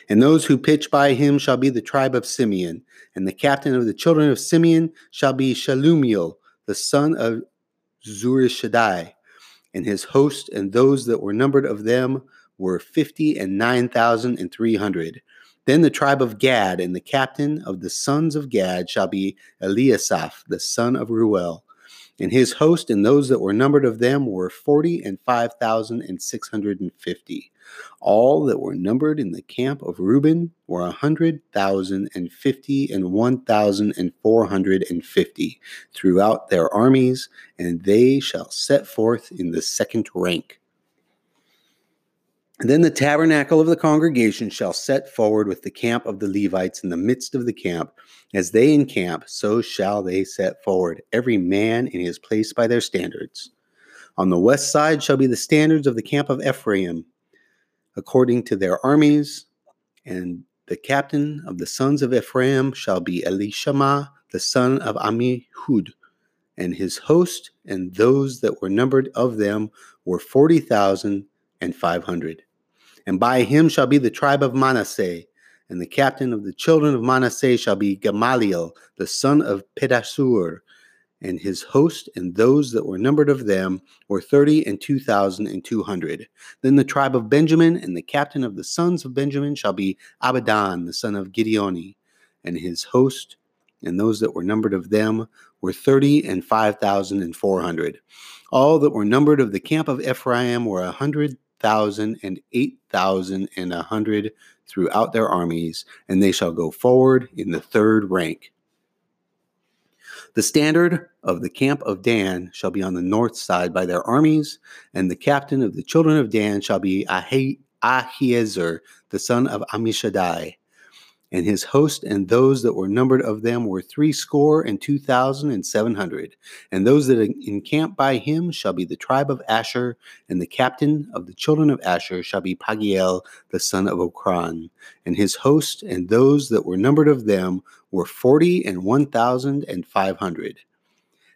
And 0.09 0.23
those 0.23 0.45
who 0.45 0.57
pitch 0.57 0.91
by 0.91 1.15
him 1.15 1.39
shall 1.39 1.57
be 1.57 1.69
the 1.69 1.83
tribe 1.83 2.15
of 2.15 2.25
Simeon, 2.27 2.83
and 3.15 3.27
the 3.27 3.33
captain 3.33 3.75
of 3.75 3.87
the 3.87 3.95
children 3.95 4.31
of 4.31 4.39
Simeon 4.39 4.93
shall 5.11 5.33
be 5.33 5.53
Shelumiel, 5.53 6.37
the 6.67 6.75
son 6.75 7.17
of 7.17 7.43
Zurishaddai. 8.07 9.13
And 9.75 9.85
his 9.85 10.05
host 10.05 10.49
and 10.51 10.73
those 10.73 11.07
that 11.07 11.21
were 11.21 11.33
numbered 11.33 11.67
of 11.67 11.85
them 11.85 12.23
were 12.59 12.79
fifty 12.79 13.39
and 13.39 13.59
nine 13.59 13.89
thousand 13.89 14.39
and 14.39 14.51
three 14.51 14.77
hundred. 14.77 15.23
Then 15.67 15.83
the 15.83 15.91
tribe 15.91 16.23
of 16.23 16.39
Gad 16.39 16.81
and 16.81 16.95
the 16.95 17.01
captain 17.01 17.61
of 17.63 17.81
the 17.81 17.91
sons 17.91 18.35
of 18.35 18.49
Gad 18.49 18.89
shall 18.89 19.09
be 19.09 19.37
Eliasaph, 19.61 20.45
the 20.49 20.61
son 20.61 20.97
of 20.97 21.11
Reuel. 21.11 21.65
And 22.19 22.33
his 22.33 22.53
host 22.53 22.89
and 22.89 23.05
those 23.05 23.29
that 23.29 23.41
were 23.41 23.53
numbered 23.53 23.85
of 23.85 23.99
them 23.99 24.25
were 24.25 24.49
forty 24.49 25.03
and 25.03 25.19
five 25.27 25.53
thousand 25.61 26.01
and 26.03 26.23
six 26.23 26.49
hundred 26.49 26.81
and 26.81 26.91
fifty. 26.97 27.53
All 28.01 28.47
that 28.47 28.61
were 28.61 28.75
numbered 28.75 29.21
in 29.21 29.33
the 29.33 29.43
camp 29.43 29.83
of 29.83 29.99
Reuben 29.99 30.53
were 30.67 30.87
a 30.87 30.91
hundred 30.91 31.43
thousand 31.53 32.09
and 32.15 32.33
fifty 32.33 32.91
and 32.91 33.13
one 33.13 33.43
thousand 33.43 33.95
and 33.99 34.13
four 34.23 34.47
hundred 34.47 34.87
and 34.89 35.05
fifty 35.05 35.61
throughout 35.93 36.49
their 36.49 36.73
armies, 36.73 37.29
and 37.59 37.83
they 37.83 38.19
shall 38.19 38.51
set 38.51 38.87
forth 38.87 39.31
in 39.33 39.51
the 39.51 39.61
second 39.61 40.09
rank. 40.15 40.61
Then 42.61 42.81
the 42.81 42.91
tabernacle 42.91 43.61
of 43.61 43.67
the 43.67 43.77
congregation 43.77 44.49
shall 44.49 44.73
set 44.73 45.15
forward 45.15 45.47
with 45.47 45.61
the 45.61 45.71
camp 45.71 46.07
of 46.07 46.21
the 46.21 46.29
Levites 46.29 46.83
in 46.83 46.89
the 46.89 46.97
midst 46.97 47.35
of 47.35 47.45
the 47.45 47.53
camp. 47.53 47.93
As 48.33 48.53
they 48.53 48.73
encamp, 48.73 49.25
so 49.27 49.61
shall 49.61 50.03
they 50.03 50.25
set 50.25 50.65
forward, 50.65 51.03
every 51.13 51.37
man 51.37 51.87
in 51.89 52.01
his 52.01 52.19
place 52.19 52.55
by 52.55 52.67
their 52.67 52.81
standards. 52.81 53.51
On 54.17 54.31
the 54.31 54.39
west 54.39 54.73
side 54.73 55.03
shall 55.03 55.19
be 55.19 55.27
the 55.27 55.37
standards 55.37 55.87
of 55.87 55.97
the 55.97 56.03
camp 56.03 56.31
of 56.31 56.41
Ephraim, 56.41 57.05
according 57.95 58.45
to 58.45 58.57
their 58.57 58.85
armies. 58.85 59.45
And 60.07 60.43
the 60.67 60.77
captain 60.77 61.45
of 61.47 61.59
the 61.59 61.67
sons 61.67 62.01
of 62.01 62.15
Ephraim 62.15 62.73
shall 62.73 63.01
be 63.01 63.23
Elishama, 63.27 64.09
the 64.33 64.41
son 64.41 64.79
of 64.81 64.97
Ammihud. 64.97 65.91
And 66.57 66.75
his 66.75 66.97
host 66.97 67.51
and 67.67 67.95
those 67.95 68.41
that 68.41 68.63
were 68.63 68.71
numbered 68.71 69.11
of 69.15 69.37
them 69.37 69.71
were 70.07 70.19
forty 70.19 70.59
thousand 70.59 71.27
and 71.61 71.77
five 71.77 72.05
hundred. 72.05 72.43
And 73.07 73.21
by 73.21 73.43
him 73.43 73.69
shall 73.69 73.87
be 73.87 73.99
the 73.99 74.11
tribe 74.11 74.43
of 74.43 74.55
Manasseh, 74.55 75.23
and 75.69 75.81
the 75.81 75.87
captain 75.87 76.33
of 76.33 76.45
the 76.45 76.53
children 76.53 76.95
of 76.95 77.03
Manasseh 77.03 77.57
shall 77.57 77.77
be 77.77 77.97
Gamaliel, 77.97 78.75
the 78.97 79.07
son 79.07 79.43
of 79.43 79.63
Pedahzur, 79.77 80.59
and 81.23 81.41
his 81.41 81.63
host 81.63 82.09
and 82.15 82.35
those 82.35 82.73
that 82.73 82.85
were 82.85 82.99
numbered 82.99 83.31
of 83.31 83.47
them 83.47 83.81
were 84.09 84.21
thirty 84.21 84.67
and 84.67 84.81
two 84.81 85.01
thousand 85.01 85.47
and 85.47 85.65
two 85.65 85.83
hundred. 85.83 86.29
Then 86.61 86.77
the 86.77 86.85
tribe 86.85 87.17
of 87.17 87.31
Benjamin 87.31 87.77
and 87.77 87.97
the 87.97 88.03
captain 88.03 88.45
of 88.45 88.55
the 88.55 88.65
sons 88.65 89.05
of 89.05 89.15
Benjamin 89.15 89.55
shall 89.55 89.73
be 89.73 89.97
Abidan, 90.23 90.85
the 90.85 90.93
son 90.93 91.15
of 91.15 91.33
Gideoni, 91.33 91.97
and 92.45 92.59
his 92.59 92.85
host 92.85 93.37
and 93.83 93.99
those 93.99 94.21
that 94.21 94.35
were 94.35 94.45
numbered 94.45 94.75
of 94.75 94.91
them 94.91 95.27
were 95.61 95.73
thirty 95.73 96.25
and 96.27 96.45
five 96.45 96.79
thousand 96.79 97.23
and 97.23 97.35
four 97.35 97.63
hundred. 97.63 97.99
All 98.53 98.79
that 98.81 98.91
were 98.91 99.05
numbered 99.05 99.41
of 99.41 99.53
the 99.53 99.61
camp 99.61 99.89
of 99.89 100.01
Ephraim 100.01 100.65
were 100.65 100.83
a 100.83 100.93
hundred 100.93 101.39
thousand 101.61 102.19
and 102.23 102.41
eight 102.53 102.79
thousand 102.91 103.49
and 103.57 103.73
a 103.73 103.83
hundred 103.83 104.33
throughout 104.67 105.13
their 105.13 105.29
armies, 105.29 105.85
and 106.09 106.23
they 106.23 106.33
shall 106.33 106.53
go 106.53 106.71
forward 106.71 107.29
in 107.37 107.51
the 107.51 107.61
third 107.61 108.11
rank. 108.11 108.53
The 110.35 110.43
standard 110.43 111.09
of 111.23 111.41
the 111.41 111.51
camp 111.51 111.83
of 111.83 112.03
Dan 112.03 112.51
shall 112.53 112.71
be 112.71 112.83
on 112.83 112.95
the 112.95 113.03
north 113.03 113.37
side 113.37 113.73
by 113.73 113.87
their 113.87 114.03
armies, 114.05 114.59
and 114.95 115.11
the 115.11 115.17
captain 115.17 115.63
of 115.63 115.75
the 115.75 115.83
children 115.83 116.17
of 116.17 116.31
Dan 116.31 116.61
shall 116.61 116.79
be 116.79 117.07
Ahiezer, 117.09 118.81
the 119.11 119.19
son 119.19 119.47
of 119.47 119.63
Ammishaddai 119.73 120.57
and 121.37 121.45
his 121.45 121.65
host 121.65 122.03
and 122.03 122.29
those 122.31 122.63
that 122.63 122.73
were 122.73 122.89
numbered 122.89 123.21
of 123.21 123.43
them 123.43 123.67
were 123.67 123.83
threescore 123.83 124.63
and 124.63 124.81
two 124.81 124.99
thousand 124.99 125.51
and 125.51 125.67
seven 125.67 125.95
hundred. 125.95 126.35
And 126.73 126.87
those 126.87 127.09
that 127.09 127.21
encamp 127.21 127.95
by 127.95 128.17
him 128.17 128.51
shall 128.51 128.73
be 128.73 128.87
the 128.87 128.97
tribe 128.97 129.31
of 129.31 129.43
Asher, 129.47 129.99
and 130.31 130.41
the 130.41 130.47
captain 130.47 131.11
of 131.13 131.27
the 131.27 131.35
children 131.35 131.69
of 131.69 131.79
Asher 131.85 132.23
shall 132.23 132.41
be 132.41 132.57
Pagiel 132.57 133.21
the 133.51 133.61
son 133.61 133.87
of 133.87 133.99
Ocran. 133.99 134.71
And 135.05 135.15
his 135.15 135.35
host 135.35 135.83
and 135.83 136.09
those 136.09 136.49
that 136.49 136.65
were 136.65 136.79
numbered 136.79 137.09
of 137.09 137.27
them 137.27 137.61
were 137.91 138.07
forty 138.07 138.65
and 138.65 138.83
one 138.83 139.05
thousand 139.05 139.67
and 139.69 139.87
five 139.87 140.17
hundred. 140.17 140.61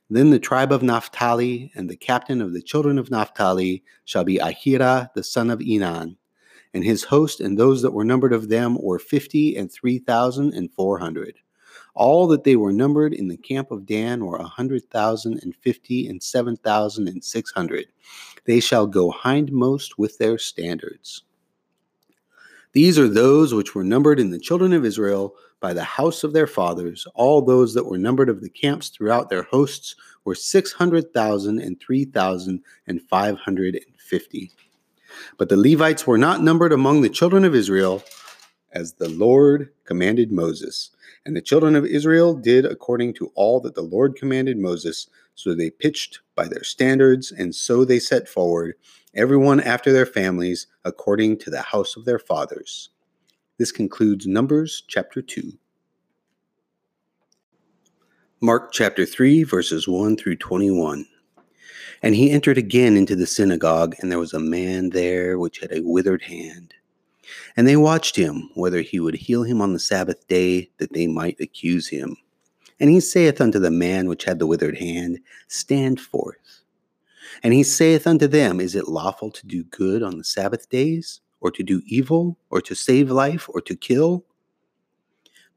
Then 0.08 0.30
the 0.30 0.38
tribe 0.38 0.72
of 0.72 0.82
Naphtali 0.82 1.72
and 1.74 1.90
the 1.90 1.96
captain 1.96 2.40
of 2.40 2.54
the 2.54 2.62
children 2.62 2.98
of 2.98 3.10
Naphtali 3.10 3.84
shall 4.06 4.24
be 4.24 4.38
Ahira 4.38 5.12
the 5.12 5.22
son 5.22 5.50
of 5.50 5.58
Enan 5.58 6.16
and 6.74 6.84
his 6.84 7.04
host 7.04 7.40
and 7.40 7.58
those 7.58 7.82
that 7.82 7.92
were 7.92 8.04
numbered 8.04 8.32
of 8.32 8.48
them 8.48 8.76
were 8.80 8.98
fifty 8.98 9.56
and 9.56 9.70
three 9.70 9.98
thousand 9.98 10.54
and 10.54 10.70
four 10.72 10.98
hundred. 10.98 11.36
All 11.94 12.26
that 12.28 12.44
they 12.44 12.56
were 12.56 12.72
numbered 12.72 13.12
in 13.12 13.28
the 13.28 13.36
camp 13.36 13.70
of 13.70 13.86
Dan 13.86 14.24
were 14.24 14.36
a 14.36 14.44
hundred 14.44 14.88
thousand 14.90 15.40
and 15.42 15.54
fifty 15.56 16.06
and 16.08 16.22
seven 16.22 16.56
thousand 16.56 17.08
and 17.08 17.22
six 17.22 17.50
hundred. 17.50 17.86
They 18.44 18.60
shall 18.60 18.86
go 18.86 19.10
hindmost 19.10 19.98
with 19.98 20.16
their 20.18 20.38
standards. 20.38 21.24
These 22.72 22.98
are 23.00 23.08
those 23.08 23.52
which 23.52 23.74
were 23.74 23.82
numbered 23.82 24.20
in 24.20 24.30
the 24.30 24.38
children 24.38 24.72
of 24.72 24.84
Israel 24.84 25.34
by 25.58 25.72
the 25.74 25.82
house 25.82 26.22
of 26.22 26.32
their 26.32 26.46
fathers. 26.46 27.04
All 27.16 27.42
those 27.42 27.74
that 27.74 27.86
were 27.86 27.98
numbered 27.98 28.28
of 28.28 28.40
the 28.40 28.48
camps 28.48 28.88
throughout 28.88 29.28
their 29.28 29.42
hosts 29.42 29.96
were 30.24 30.36
six 30.36 30.72
hundred 30.72 31.12
thousand 31.12 31.58
and 31.58 31.80
three 31.80 32.04
thousand 32.04 32.62
and 32.86 33.02
five 33.02 33.36
hundred 33.38 33.74
and 33.74 33.96
fifty. 33.98 34.52
But 35.38 35.48
the 35.48 35.56
Levites 35.56 36.06
were 36.06 36.18
not 36.18 36.42
numbered 36.42 36.72
among 36.72 37.00
the 37.00 37.08
children 37.08 37.44
of 37.44 37.54
Israel 37.54 38.02
as 38.72 38.94
the 38.94 39.08
Lord 39.08 39.70
commanded 39.84 40.30
Moses. 40.30 40.90
And 41.24 41.36
the 41.36 41.42
children 41.42 41.76
of 41.76 41.84
Israel 41.84 42.34
did 42.34 42.64
according 42.64 43.14
to 43.14 43.30
all 43.34 43.60
that 43.60 43.74
the 43.74 43.82
Lord 43.82 44.16
commanded 44.16 44.58
Moses. 44.58 45.08
So 45.34 45.54
they 45.54 45.70
pitched 45.70 46.20
by 46.34 46.48
their 46.48 46.64
standards, 46.64 47.32
and 47.32 47.54
so 47.54 47.84
they 47.84 47.98
set 47.98 48.28
forward, 48.28 48.74
everyone 49.14 49.60
after 49.60 49.92
their 49.92 50.06
families, 50.06 50.66
according 50.84 51.38
to 51.38 51.50
the 51.50 51.62
house 51.62 51.96
of 51.96 52.04
their 52.04 52.18
fathers. 52.18 52.90
This 53.58 53.72
concludes 53.72 54.26
Numbers 54.26 54.82
chapter 54.86 55.20
2. 55.20 55.52
Mark 58.40 58.72
chapter 58.72 59.04
3, 59.04 59.42
verses 59.42 59.86
1 59.86 60.16
through 60.16 60.36
21. 60.36 61.06
And 62.02 62.14
he 62.14 62.30
entered 62.30 62.56
again 62.56 62.96
into 62.96 63.14
the 63.14 63.26
synagogue, 63.26 63.94
and 64.00 64.10
there 64.10 64.18
was 64.18 64.32
a 64.32 64.40
man 64.40 64.90
there 64.90 65.38
which 65.38 65.58
had 65.58 65.72
a 65.72 65.82
withered 65.82 66.22
hand. 66.22 66.74
And 67.56 67.66
they 67.66 67.76
watched 67.76 68.16
him, 68.16 68.50
whether 68.54 68.80
he 68.80 69.00
would 69.00 69.14
heal 69.14 69.42
him 69.42 69.60
on 69.60 69.72
the 69.72 69.78
Sabbath 69.78 70.26
day, 70.26 70.70
that 70.78 70.92
they 70.92 71.06
might 71.06 71.40
accuse 71.40 71.88
him. 71.88 72.16
And 72.80 72.88
he 72.88 73.00
saith 73.00 73.40
unto 73.40 73.58
the 73.58 73.70
man 73.70 74.08
which 74.08 74.24
had 74.24 74.38
the 74.38 74.46
withered 74.46 74.78
hand, 74.78 75.20
Stand 75.48 76.00
forth. 76.00 76.62
And 77.42 77.52
he 77.52 77.62
saith 77.62 78.06
unto 78.06 78.26
them, 78.26 78.60
Is 78.60 78.74
it 78.74 78.88
lawful 78.88 79.30
to 79.32 79.46
do 79.46 79.64
good 79.64 80.02
on 80.02 80.16
the 80.16 80.24
Sabbath 80.24 80.70
days, 80.70 81.20
or 81.40 81.50
to 81.50 81.62
do 81.62 81.82
evil, 81.86 82.38
or 82.48 82.62
to 82.62 82.74
save 82.74 83.10
life, 83.10 83.48
or 83.50 83.60
to 83.60 83.76
kill? 83.76 84.24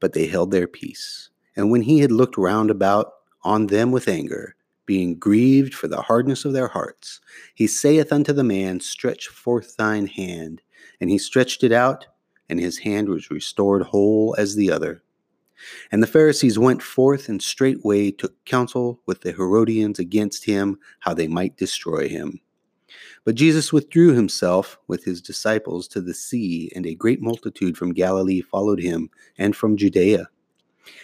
But 0.00 0.12
they 0.12 0.26
held 0.26 0.50
their 0.50 0.66
peace. 0.66 1.30
And 1.56 1.70
when 1.70 1.82
he 1.82 2.00
had 2.00 2.12
looked 2.12 2.36
round 2.36 2.70
about 2.70 3.12
on 3.42 3.68
them 3.68 3.90
with 3.90 4.08
anger, 4.08 4.56
being 4.86 5.18
grieved 5.18 5.74
for 5.74 5.88
the 5.88 6.02
hardness 6.02 6.44
of 6.44 6.52
their 6.52 6.68
hearts, 6.68 7.20
he 7.54 7.66
saith 7.66 8.12
unto 8.12 8.32
the 8.32 8.44
man, 8.44 8.80
Stretch 8.80 9.28
forth 9.28 9.76
thine 9.76 10.06
hand. 10.06 10.62
And 11.00 11.10
he 11.10 11.18
stretched 11.18 11.64
it 11.64 11.72
out, 11.72 12.06
and 12.48 12.60
his 12.60 12.78
hand 12.78 13.08
was 13.08 13.30
restored 13.30 13.82
whole 13.82 14.34
as 14.38 14.56
the 14.56 14.70
other. 14.70 15.02
And 15.90 16.02
the 16.02 16.08
Pharisees 16.08 16.58
went 16.58 16.82
forth 16.82 17.28
and 17.28 17.40
straightway 17.40 18.10
took 18.10 18.44
counsel 18.44 19.00
with 19.06 19.22
the 19.22 19.32
Herodians 19.32 19.98
against 19.98 20.44
him, 20.44 20.78
how 21.00 21.14
they 21.14 21.28
might 21.28 21.56
destroy 21.56 22.08
him. 22.08 22.40
But 23.24 23.36
Jesus 23.36 23.72
withdrew 23.72 24.12
himself 24.12 24.78
with 24.86 25.04
his 25.04 25.22
disciples 25.22 25.88
to 25.88 26.00
the 26.00 26.14
sea, 26.14 26.70
and 26.74 26.86
a 26.86 26.94
great 26.94 27.22
multitude 27.22 27.76
from 27.76 27.94
Galilee 27.94 28.42
followed 28.42 28.80
him, 28.80 29.08
and 29.38 29.56
from 29.56 29.76
Judea, 29.76 30.28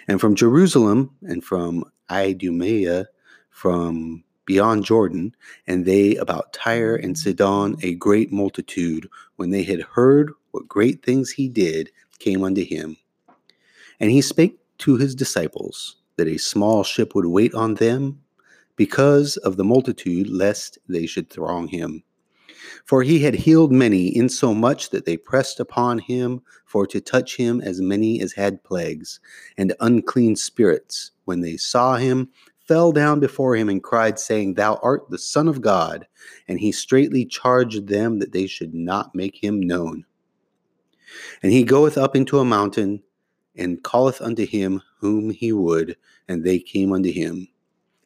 and 0.06 0.20
from 0.20 0.34
Jerusalem, 0.34 1.10
and 1.22 1.42
from 1.42 1.84
Idumea, 2.10 3.06
from 3.50 4.24
beyond 4.46 4.84
Jordan, 4.84 5.34
and 5.66 5.84
they 5.84 6.16
about 6.16 6.52
Tyre 6.52 6.96
and 6.96 7.14
mm. 7.14 7.18
Sidon, 7.18 7.76
a 7.82 7.94
great 7.94 8.32
multitude, 8.32 9.08
when 9.36 9.50
they 9.50 9.62
had 9.62 9.80
heard 9.80 10.32
what 10.50 10.66
great 10.66 11.04
things 11.04 11.30
he 11.30 11.48
did, 11.48 11.90
came 12.18 12.42
unto 12.42 12.64
him. 12.64 12.96
And 14.00 14.10
he 14.10 14.20
spake 14.20 14.58
to 14.78 14.96
his 14.96 15.14
disciples 15.14 15.96
that 16.16 16.26
a 16.26 16.38
small 16.38 16.82
ship 16.82 17.14
would 17.14 17.26
wait 17.26 17.54
on 17.54 17.74
them 17.74 18.20
because 18.76 19.36
of 19.38 19.56
the 19.56 19.64
multitude, 19.64 20.28
lest 20.28 20.78
they 20.88 21.06
should 21.06 21.30
throng 21.30 21.68
him. 21.68 22.02
For 22.84 23.02
he 23.02 23.20
had 23.20 23.34
healed 23.34 23.72
many, 23.72 24.14
insomuch 24.16 24.90
that 24.90 25.04
they 25.04 25.16
pressed 25.16 25.60
upon 25.60 25.98
him 25.98 26.42
for 26.64 26.86
to 26.86 27.00
touch 27.00 27.36
him 27.36 27.60
as 27.60 27.80
many 27.80 28.20
as 28.20 28.32
had 28.32 28.64
plagues 28.64 29.20
and 29.56 29.74
unclean 29.80 30.36
spirits. 30.36 31.12
When 31.24 31.40
they 31.40 31.56
saw 31.56 31.96
him, 31.96 32.30
fell 32.70 32.92
down 32.92 33.18
before 33.18 33.56
him 33.56 33.68
and 33.68 33.82
cried, 33.82 34.16
saying, 34.16 34.54
Thou 34.54 34.78
art 34.80 35.10
the 35.10 35.18
Son 35.18 35.48
of 35.48 35.60
God. 35.60 36.06
And 36.46 36.60
he 36.60 36.70
straitly 36.70 37.24
charged 37.24 37.88
them 37.88 38.20
that 38.20 38.30
they 38.30 38.46
should 38.46 38.72
not 38.72 39.12
make 39.12 39.42
him 39.42 39.60
known. 39.60 40.04
And 41.42 41.50
he 41.50 41.64
goeth 41.64 41.98
up 41.98 42.14
into 42.14 42.38
a 42.38 42.44
mountain, 42.44 43.02
and 43.56 43.82
calleth 43.82 44.20
unto 44.20 44.46
him 44.46 44.82
whom 45.00 45.30
he 45.30 45.50
would, 45.50 45.96
and 46.28 46.44
they 46.44 46.60
came 46.60 46.92
unto 46.92 47.10
him. 47.10 47.48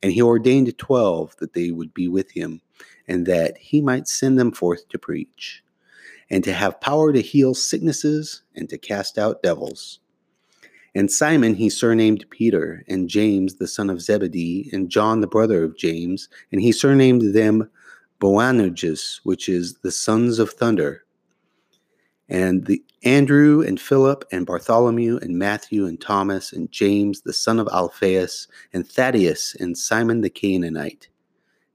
And 0.03 0.13
he 0.13 0.23
ordained 0.23 0.79
twelve 0.79 1.37
that 1.41 1.53
they 1.53 1.71
would 1.71 1.93
be 1.93 2.09
with 2.09 2.31
him, 2.31 2.63
and 3.07 3.27
that 3.27 3.59
he 3.59 3.83
might 3.83 4.09
send 4.09 4.39
them 4.39 4.51
forth 4.51 4.89
to 4.89 4.99
preach, 4.99 5.63
and 6.31 6.43
to 6.43 6.55
have 6.55 6.81
power 6.81 7.13
to 7.13 7.21
heal 7.21 7.53
sicknesses, 7.53 8.45
and 8.57 8.71
to 8.71 8.79
cast 8.79 9.19
out 9.19 9.43
devils. 9.43 10.01
And 10.95 11.11
Simon 11.11 11.55
he 11.55 11.69
surnamed 11.69 12.25
Peter, 12.31 12.85
and 12.89 13.09
James 13.09 13.57
the 13.57 13.67
son 13.67 13.91
of 13.91 14.01
Zebedee, 14.01 14.71
and 14.73 14.91
John 14.91 15.21
the 15.21 15.27
brother 15.27 15.65
of 15.65 15.77
James, 15.77 16.29
and 16.53 16.61
he 16.61 16.71
surnamed 16.71 17.35
them 17.35 17.69
Boanerges, 18.21 19.21
which 19.25 19.49
is 19.49 19.75
the 19.79 19.91
sons 19.91 20.39
of 20.39 20.51
thunder. 20.51 21.05
And 22.29 22.65
the 22.65 22.83
Andrew 23.03 23.61
and 23.61 23.79
Philip 23.79 24.25
and 24.33 24.47
Bartholomew 24.47 25.19
and 25.19 25.39
Matthew 25.39 25.85
and 25.85 26.01
Thomas 26.01 26.53
and 26.53 26.71
James 26.71 27.21
the 27.21 27.35
son 27.35 27.59
of 27.59 27.69
Alphaeus 27.71 28.49
and 28.73 28.89
Thaddaeus 28.89 29.57
and 29.61 29.77
Simon 29.77 30.23
the 30.23 30.31
Canaanite 30.31 31.09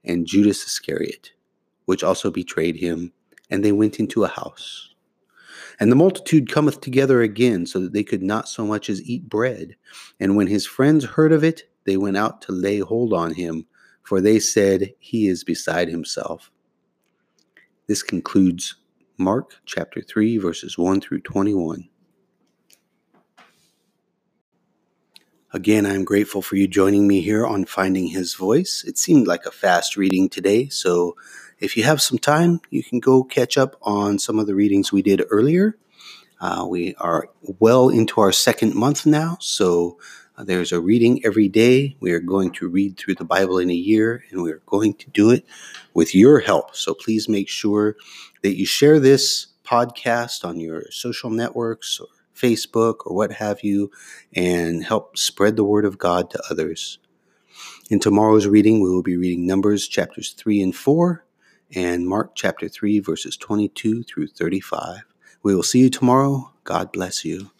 and 0.04 0.26
Judas 0.26 0.64
Iscariot, 0.64 1.30
which 1.84 2.02
also 2.02 2.30
betrayed 2.30 2.76
him. 2.76 3.12
And 3.50 3.64
they 3.64 3.72
went 3.72 4.00
into 4.00 4.24
a 4.24 4.28
house. 4.28 4.94
And 5.80 5.90
the 5.90 5.96
multitude 5.96 6.52
cometh 6.52 6.80
together 6.82 7.22
again, 7.22 7.66
so 7.66 7.80
that 7.80 7.94
they 7.94 8.04
could 8.04 8.22
not 8.22 8.48
so 8.48 8.66
much 8.66 8.90
as 8.90 9.02
eat 9.02 9.28
bread. 9.28 9.76
And 10.20 10.36
when 10.36 10.46
his 10.46 10.66
friends 10.66 11.04
heard 11.04 11.32
of 11.32 11.42
it, 11.42 11.62
they 11.86 11.96
went 11.96 12.18
out 12.18 12.42
to 12.42 12.52
lay 12.52 12.80
hold 12.80 13.14
on 13.14 13.34
him, 13.34 13.66
for 14.02 14.20
they 14.20 14.38
said, 14.38 14.92
He 14.98 15.26
is 15.26 15.42
beside 15.42 15.88
himself. 15.88 16.50
This 17.88 18.02
concludes 18.02 18.76
Mark 19.18 19.54
chapter 19.64 20.02
3, 20.02 20.38
verses 20.38 20.76
1 20.76 21.00
through 21.00 21.22
21. 21.22 21.88
Again, 25.52 25.84
I'm 25.86 26.04
grateful 26.04 26.42
for 26.42 26.56
you 26.56 26.68
joining 26.68 27.08
me 27.08 27.22
here 27.22 27.44
on 27.44 27.64
Finding 27.64 28.06
His 28.06 28.34
Voice. 28.34 28.84
It 28.86 28.98
seemed 28.98 29.26
like 29.26 29.46
a 29.46 29.50
fast 29.50 29.96
reading 29.96 30.28
today, 30.28 30.68
so 30.68 31.16
if 31.60 31.76
you 31.76 31.84
have 31.84 32.00
some 32.00 32.18
time, 32.18 32.60
you 32.70 32.82
can 32.82 33.00
go 33.00 33.22
catch 33.22 33.58
up 33.58 33.76
on 33.82 34.18
some 34.18 34.38
of 34.38 34.46
the 34.46 34.54
readings 34.54 34.92
we 34.92 35.02
did 35.02 35.22
earlier. 35.30 35.76
Uh, 36.40 36.66
we 36.66 36.94
are 36.94 37.28
well 37.42 37.90
into 37.90 38.20
our 38.20 38.32
second 38.32 38.74
month 38.74 39.04
now, 39.04 39.36
so 39.40 39.98
uh, 40.38 40.44
there's 40.44 40.72
a 40.72 40.80
reading 40.80 41.22
every 41.22 41.48
day. 41.48 41.96
We 42.00 42.12
are 42.12 42.20
going 42.20 42.52
to 42.52 42.68
read 42.68 42.96
through 42.96 43.16
the 43.16 43.26
Bible 43.26 43.58
in 43.58 43.68
a 43.68 43.74
year, 43.74 44.24
and 44.30 44.42
we 44.42 44.50
are 44.50 44.62
going 44.64 44.94
to 44.94 45.10
do 45.10 45.30
it 45.30 45.44
with 45.92 46.14
your 46.14 46.40
help. 46.40 46.74
So 46.74 46.94
please 46.94 47.28
make 47.28 47.50
sure 47.50 47.96
that 48.42 48.56
you 48.56 48.64
share 48.64 48.98
this 48.98 49.48
podcast 49.62 50.46
on 50.46 50.58
your 50.58 50.84
social 50.90 51.28
networks 51.28 52.00
or 52.00 52.06
Facebook 52.34 53.04
or 53.04 53.14
what 53.14 53.32
have 53.32 53.62
you, 53.62 53.90
and 54.34 54.82
help 54.82 55.18
spread 55.18 55.56
the 55.56 55.64
word 55.64 55.84
of 55.84 55.98
God 55.98 56.30
to 56.30 56.42
others. 56.50 56.98
In 57.90 58.00
tomorrow's 58.00 58.46
reading, 58.46 58.80
we 58.80 58.88
will 58.88 59.02
be 59.02 59.18
reading 59.18 59.46
Numbers 59.46 59.86
chapters 59.86 60.32
3 60.32 60.62
and 60.62 60.74
4 60.74 61.22
and 61.74 62.06
Mark 62.08 62.32
chapter 62.34 62.68
3, 62.68 63.00
verses 63.00 63.36
22 63.36 64.02
through 64.04 64.28
35. 64.28 65.04
We 65.42 65.54
will 65.54 65.62
see 65.62 65.80
you 65.80 65.90
tomorrow. 65.90 66.52
God 66.64 66.92
bless 66.92 67.24
you. 67.24 67.50